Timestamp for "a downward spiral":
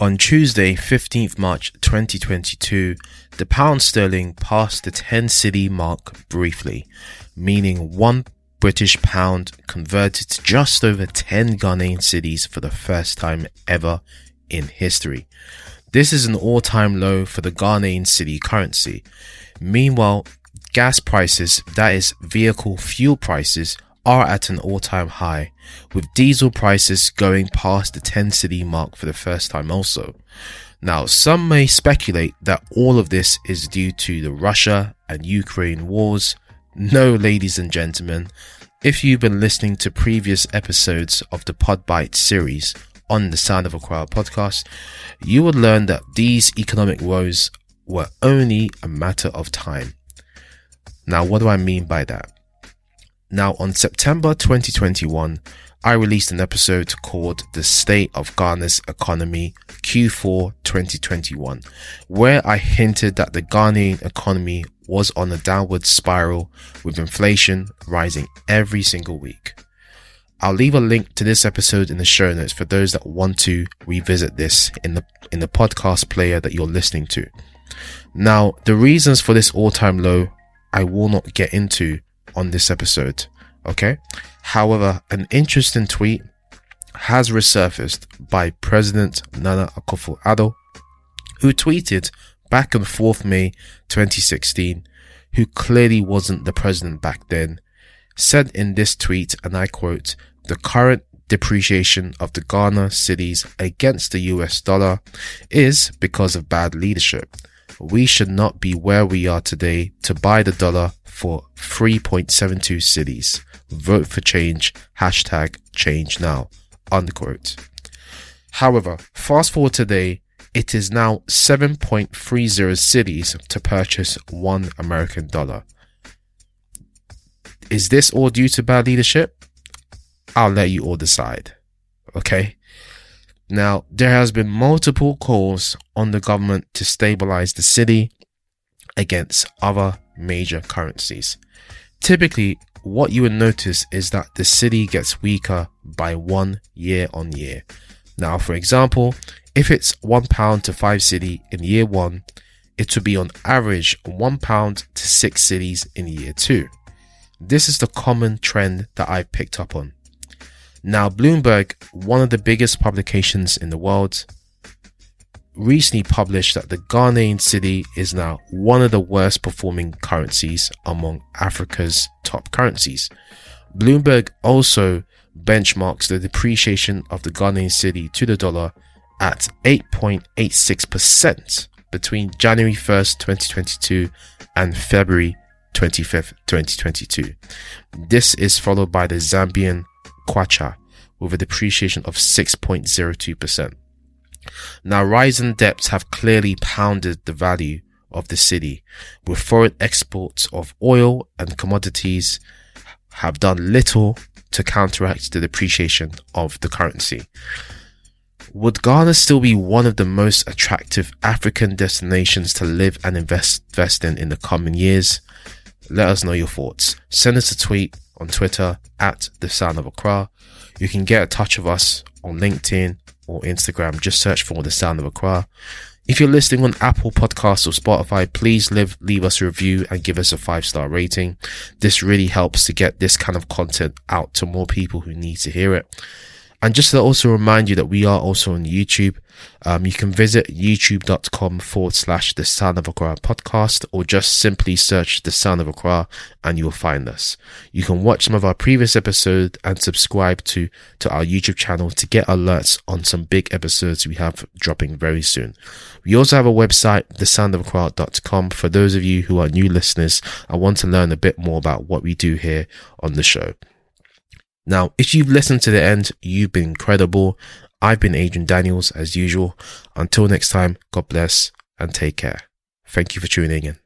65.30-66.50